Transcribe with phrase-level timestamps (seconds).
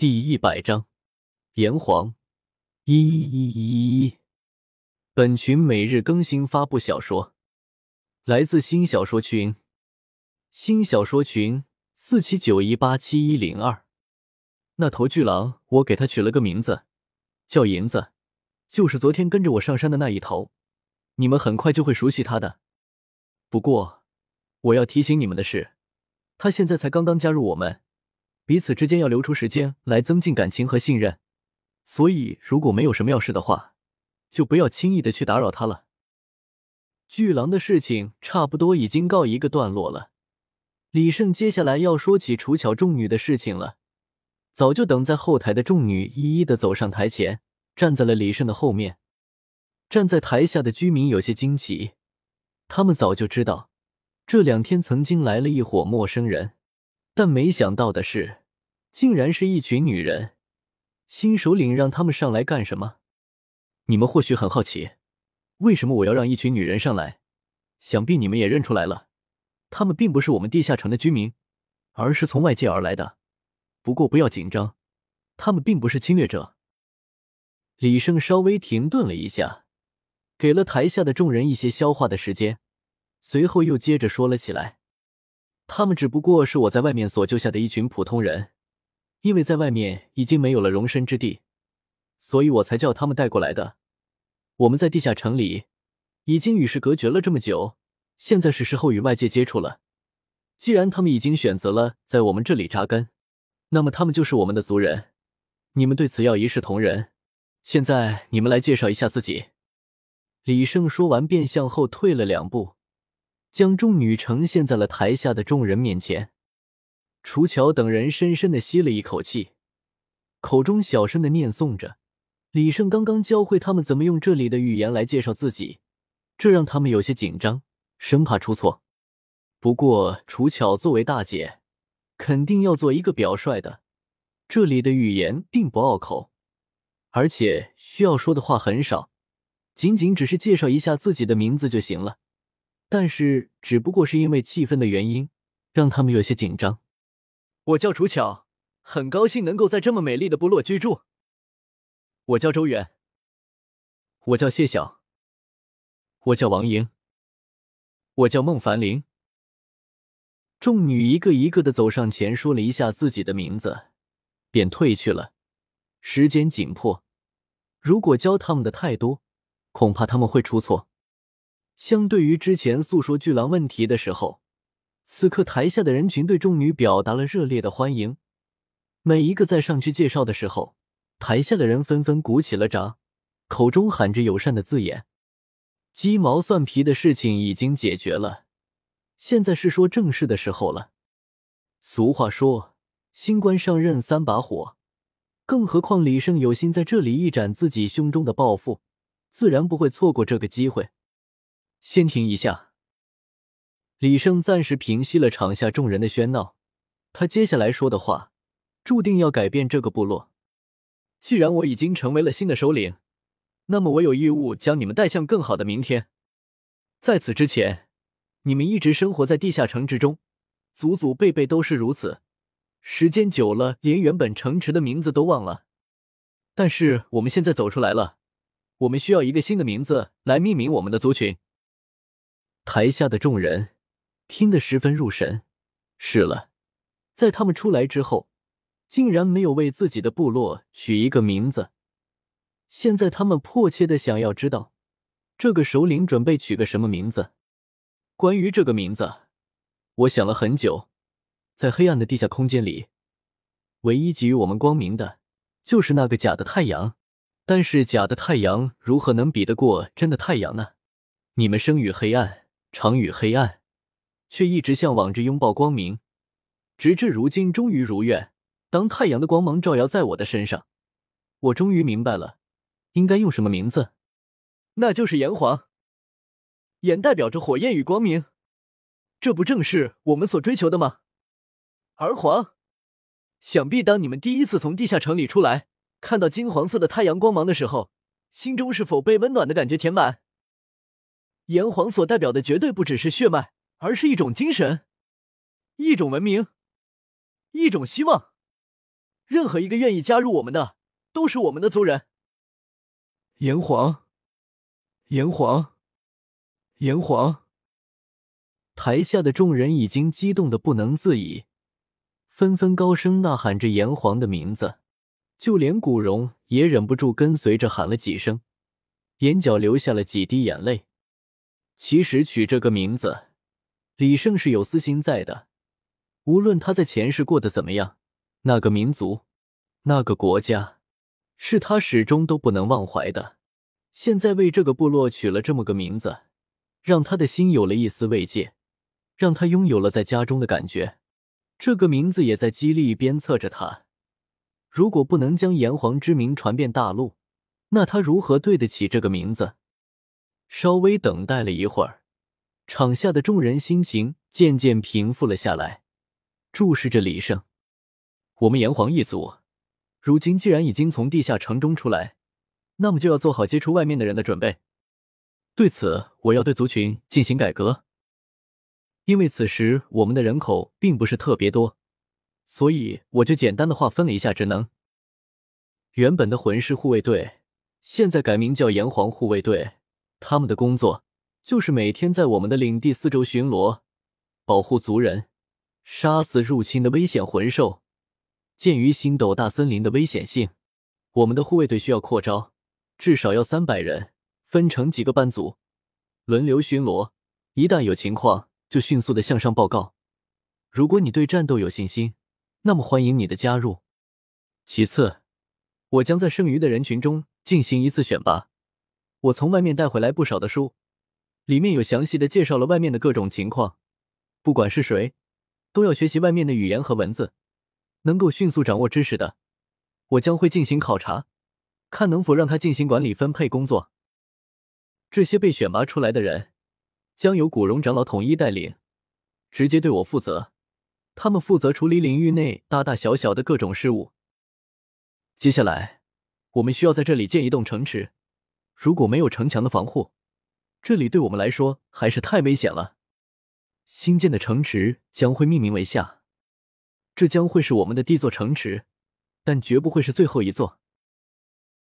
[0.00, 0.86] 第一百章，
[1.54, 2.14] 炎黄
[2.84, 4.18] 一一一一一。
[5.12, 7.34] 本群每日更新发布小说，
[8.22, 9.56] 来自新小说群，
[10.52, 11.64] 新小说群
[11.94, 13.84] 四七九一八七一零二。
[14.76, 16.84] 那头巨狼，我给他取了个名字，
[17.48, 18.12] 叫银子，
[18.68, 20.52] 就是昨天跟着我上山的那一头。
[21.16, 22.60] 你们很快就会熟悉他的。
[23.48, 24.04] 不过，
[24.60, 25.72] 我要提醒你们的是，
[26.36, 27.80] 他现在才刚刚加入我们。
[28.48, 31.18] 彼此之间要留出时间来增进感情和信任，
[31.84, 33.74] 所以如果没有什么要事的话，
[34.30, 35.84] 就不要轻易的去打扰他了。
[37.06, 40.12] 巨狼的事情差不多已经告一个段落了，
[40.90, 43.76] 李胜接下来要说起楚巧众女的事情了。
[44.54, 47.40] 早就等在后台的众女一一的走上台前，
[47.76, 48.96] 站在了李胜的后面。
[49.90, 51.90] 站在台下的居民有些惊奇，
[52.66, 53.68] 他们早就知道
[54.26, 56.54] 这两天曾经来了一伙陌生人。
[57.18, 58.42] 但没想到的是，
[58.92, 60.36] 竟然是一群女人。
[61.08, 62.98] 新首领让他们上来干什么？
[63.86, 64.92] 你们或许很好奇，
[65.56, 67.18] 为什么我要让一群女人上来？
[67.80, 69.08] 想必你们也认出来了，
[69.68, 71.34] 他们并不是我们地下城的居民，
[71.94, 73.16] 而是从外界而来的。
[73.82, 74.76] 不过不要紧张，
[75.36, 76.54] 他们并不是侵略者。
[77.78, 79.64] 李胜稍微停顿了一下，
[80.38, 82.60] 给了台下的众人一些消化的时间，
[83.20, 84.77] 随后又接着说了起来。
[85.68, 88.48] 他们只不过是我在外面所救下的一群普通人，
[89.20, 91.42] 因为在外面已经没有了容身之地，
[92.18, 93.76] 所以我才叫他们带过来的。
[94.56, 95.66] 我们在地下城里
[96.24, 97.76] 已经与世隔绝了这么久，
[98.16, 99.80] 现在是时候与外界接触了。
[100.56, 103.10] 既然他们已经选择了在我们这里扎根，
[103.68, 105.10] 那么他们就是我们的族人。
[105.74, 107.10] 你们对此要一视同仁。
[107.62, 109.50] 现在你们来介绍一下自己。
[110.44, 112.77] 李胜说完，便向后退了两步。
[113.50, 116.30] 将众女呈现在了台下的众人面前，
[117.22, 119.50] 楚乔等人深深的吸了一口气，
[120.40, 121.96] 口中小声的念诵着。
[122.50, 125.80] 李胜刚刚教会他们怎么用这里的语言来介绍自己，
[126.38, 127.62] 这让他们有些紧张，
[127.98, 128.82] 生怕出错。
[129.60, 131.58] 不过楚乔作为大姐，
[132.16, 133.80] 肯定要做一个表率的。
[134.48, 136.30] 这里的语言并不拗口，
[137.10, 139.10] 而且需要说的话很少，
[139.74, 142.18] 仅仅只是介绍一下自己的名字就行了。
[142.88, 145.28] 但是，只不过是因为气氛的原因，
[145.72, 146.80] 让他们有些紧张。
[147.64, 148.46] 我叫楚巧，
[148.80, 151.02] 很高兴能够在这么美丽的部落居住。
[152.24, 152.92] 我叫周远。
[154.24, 155.00] 我叫谢晓。
[156.20, 156.88] 我叫王莹。
[158.14, 159.04] 我叫孟凡玲。
[160.58, 163.88] 众女一个一个的走上前，说了一下自己的名字，
[164.50, 165.32] 便退去了。
[166.00, 167.04] 时间紧迫，
[167.80, 169.22] 如果教他们的太多，
[169.72, 170.87] 恐怕他们会出错。
[171.78, 174.40] 相对于之前诉说巨狼问题的时候，
[175.04, 178.16] 此刻台下的人群对众女表达了热烈的欢迎。
[179.02, 180.74] 每一个在上去介绍的时候，
[181.20, 182.98] 台下的人纷纷鼓起了掌，
[183.46, 185.06] 口中喊着友善的字眼。
[185.92, 188.44] 鸡毛蒜皮的事情已经解决了，
[189.16, 190.90] 现在是说正事的时候了。
[191.80, 192.74] 俗话说，
[193.12, 194.76] 新官上任三把火，
[195.46, 198.80] 更何况李胜有心在这里一展自己胸中的抱负，
[199.30, 200.90] 自然不会错过这个机会。
[201.80, 202.70] 先停一下。
[203.98, 206.54] 李胜暂时平息了场下众人的喧闹，
[207.12, 208.32] 他接下来说的话，
[208.84, 210.30] 注定要改变这个部落。
[211.20, 212.94] 既然我已经成为了新的首领，
[213.66, 216.06] 那么我有义务将你们带向更好的明天。
[217.00, 217.88] 在此之前，
[218.42, 220.18] 你们一直生活在地下城之中，
[220.74, 222.20] 祖祖辈辈都是如此，
[222.80, 225.64] 时间久了，连原本城池的名字都忘了。
[226.54, 228.18] 但是我们现在走出来了，
[228.78, 231.36] 我们需要一个新的名字来命名我们的族群。
[232.70, 233.70] 台下的众人
[234.26, 235.40] 听得十分入神。
[235.96, 236.50] 是了，
[237.14, 238.28] 在他们出来之后，
[238.88, 241.70] 竟然没有为自己的部落取一个名字。
[242.68, 244.74] 现在他们迫切的想要知道，
[245.38, 247.30] 这个首领准备取个什么名字。
[248.16, 249.14] 关于这个名字，
[249.94, 250.90] 我想了很久。
[251.54, 252.88] 在黑暗的地下空间里，
[253.80, 255.20] 唯一给予我们光明的，
[255.64, 256.96] 就是那个假的太阳。
[257.46, 260.72] 但是假的太阳如何能比得过真的太阳呢？
[261.36, 262.44] 你们生于黑暗。
[262.70, 263.60] 常与黑暗，
[264.28, 266.00] 却一直向往着拥抱光明，
[266.76, 268.32] 直至如今终于如愿。
[268.70, 270.66] 当太阳的光芒照耀在我的身上，
[271.40, 272.38] 我终于明白了，
[272.92, 273.92] 应该用什么名字？
[274.74, 275.64] 那就是炎黄。
[276.80, 278.26] 炎代表着火焰与光明，
[279.18, 280.98] 这不正是我们所追求的吗？
[281.94, 282.52] 而黄，
[283.40, 285.66] 想必当你们第一次从地下城里出来，
[286.00, 287.90] 看到金黄色的太阳光芒的时候，
[288.30, 290.20] 心中是否被温暖的感觉填满？
[291.48, 294.84] 炎黄所代表的绝对不只是血脉，而是一种精神，
[295.76, 296.48] 一种文明，
[297.52, 298.32] 一种希望。
[299.24, 300.76] 任何一个愿意加入我们的，
[301.12, 302.06] 都是我们的族人。
[303.38, 304.04] 炎黄，
[305.06, 305.74] 炎黄，
[306.78, 307.44] 炎黄！
[308.74, 311.44] 台下的众人已经激动的不能自已，
[312.28, 314.80] 纷纷高声呐喊着炎黄的名字，
[315.38, 318.42] 就连古荣也忍不住跟随着喊了几声，
[319.18, 320.84] 眼角流下了几滴眼泪。
[321.78, 323.28] 其实取这个名字，
[323.96, 325.46] 李胜是有私心在的。
[326.24, 327.96] 无论他在前世过得怎么样，
[328.42, 329.20] 那个民族、
[329.84, 330.78] 那个国家，
[331.36, 333.36] 是他始终都不能忘怀的。
[333.92, 336.18] 现在为这个部落取了这么个名字，
[336.82, 338.52] 让他的心有了一丝慰藉。
[339.16, 340.98] 让他拥有了在家中的感觉，
[341.58, 343.84] 这个名字也在激励鞭策着他。
[344.70, 347.16] 如果不能将炎黄之名传遍大陆，
[347.70, 349.54] 那他如何对得起这个名字？
[350.48, 352.02] 稍微等待了一会儿，
[352.66, 355.82] 场下的众人心情渐渐平复了下来，
[356.52, 357.42] 注视着李胜。
[358.40, 359.34] 我们炎黄一族，
[360.00, 362.16] 如今既然已经从地下城中出来，
[362.76, 364.56] 那么就要做好接触外面的人的准备。
[365.54, 367.84] 对此，我要对族群进行改革。
[369.04, 371.76] 因为此时我们的人口并不是特别多，
[372.44, 374.68] 所以我就简单的划分了一下职能。
[375.92, 377.40] 原本的魂师护卫队，
[377.80, 379.77] 现在改名叫炎黄护卫队。
[380.20, 381.04] 他们的工作
[381.42, 383.80] 就是每天在我们的领地四周巡逻，
[384.44, 385.28] 保护族人，
[385.84, 387.82] 杀死入侵的危险魂兽。
[388.56, 390.50] 鉴于星斗大森林的危险性，
[391.12, 392.52] 我们的护卫队需要扩招，
[392.96, 394.12] 至少要三百人，
[394.44, 395.56] 分成几个班组，
[396.24, 397.12] 轮流巡逻。
[397.54, 399.94] 一旦有情况，就迅速的向上报告。
[400.70, 402.14] 如果你对战斗有信心，
[402.62, 403.78] 那么欢迎你的加入。
[404.64, 405.22] 其次，
[405.88, 408.47] 我将在剩余的人群中进行一次选拔。
[409.20, 410.74] 我从外面带回来不少的书，
[411.44, 413.76] 里面有详细的介绍了外面的各种情况。
[414.42, 415.14] 不管是谁，
[415.72, 417.32] 都要学习外面的语言和文字，
[418.02, 419.36] 能够迅速掌握知识的，
[420.08, 421.26] 我将会进行考察，
[421.90, 423.90] 看能否让他进行管理分配工作。
[425.10, 426.52] 这些被选拔出来的人。
[427.16, 428.76] 将由古荣长老统一带领，
[429.50, 430.52] 直接对我负责。
[431.16, 434.12] 他们负责处理领域内大大小小的各种事务。
[435.36, 436.00] 接下来，
[436.52, 438.12] 我们需要在这里建一栋城池。
[438.78, 440.12] 如果没有城墙的防护，
[440.80, 442.94] 这里对我们来说还是太危险了。
[443.86, 446.20] 新建的城池将会命名为“夏”，
[447.16, 448.84] 这将会是我们的第一座城池，
[449.42, 450.77] 但绝不会是最后一座。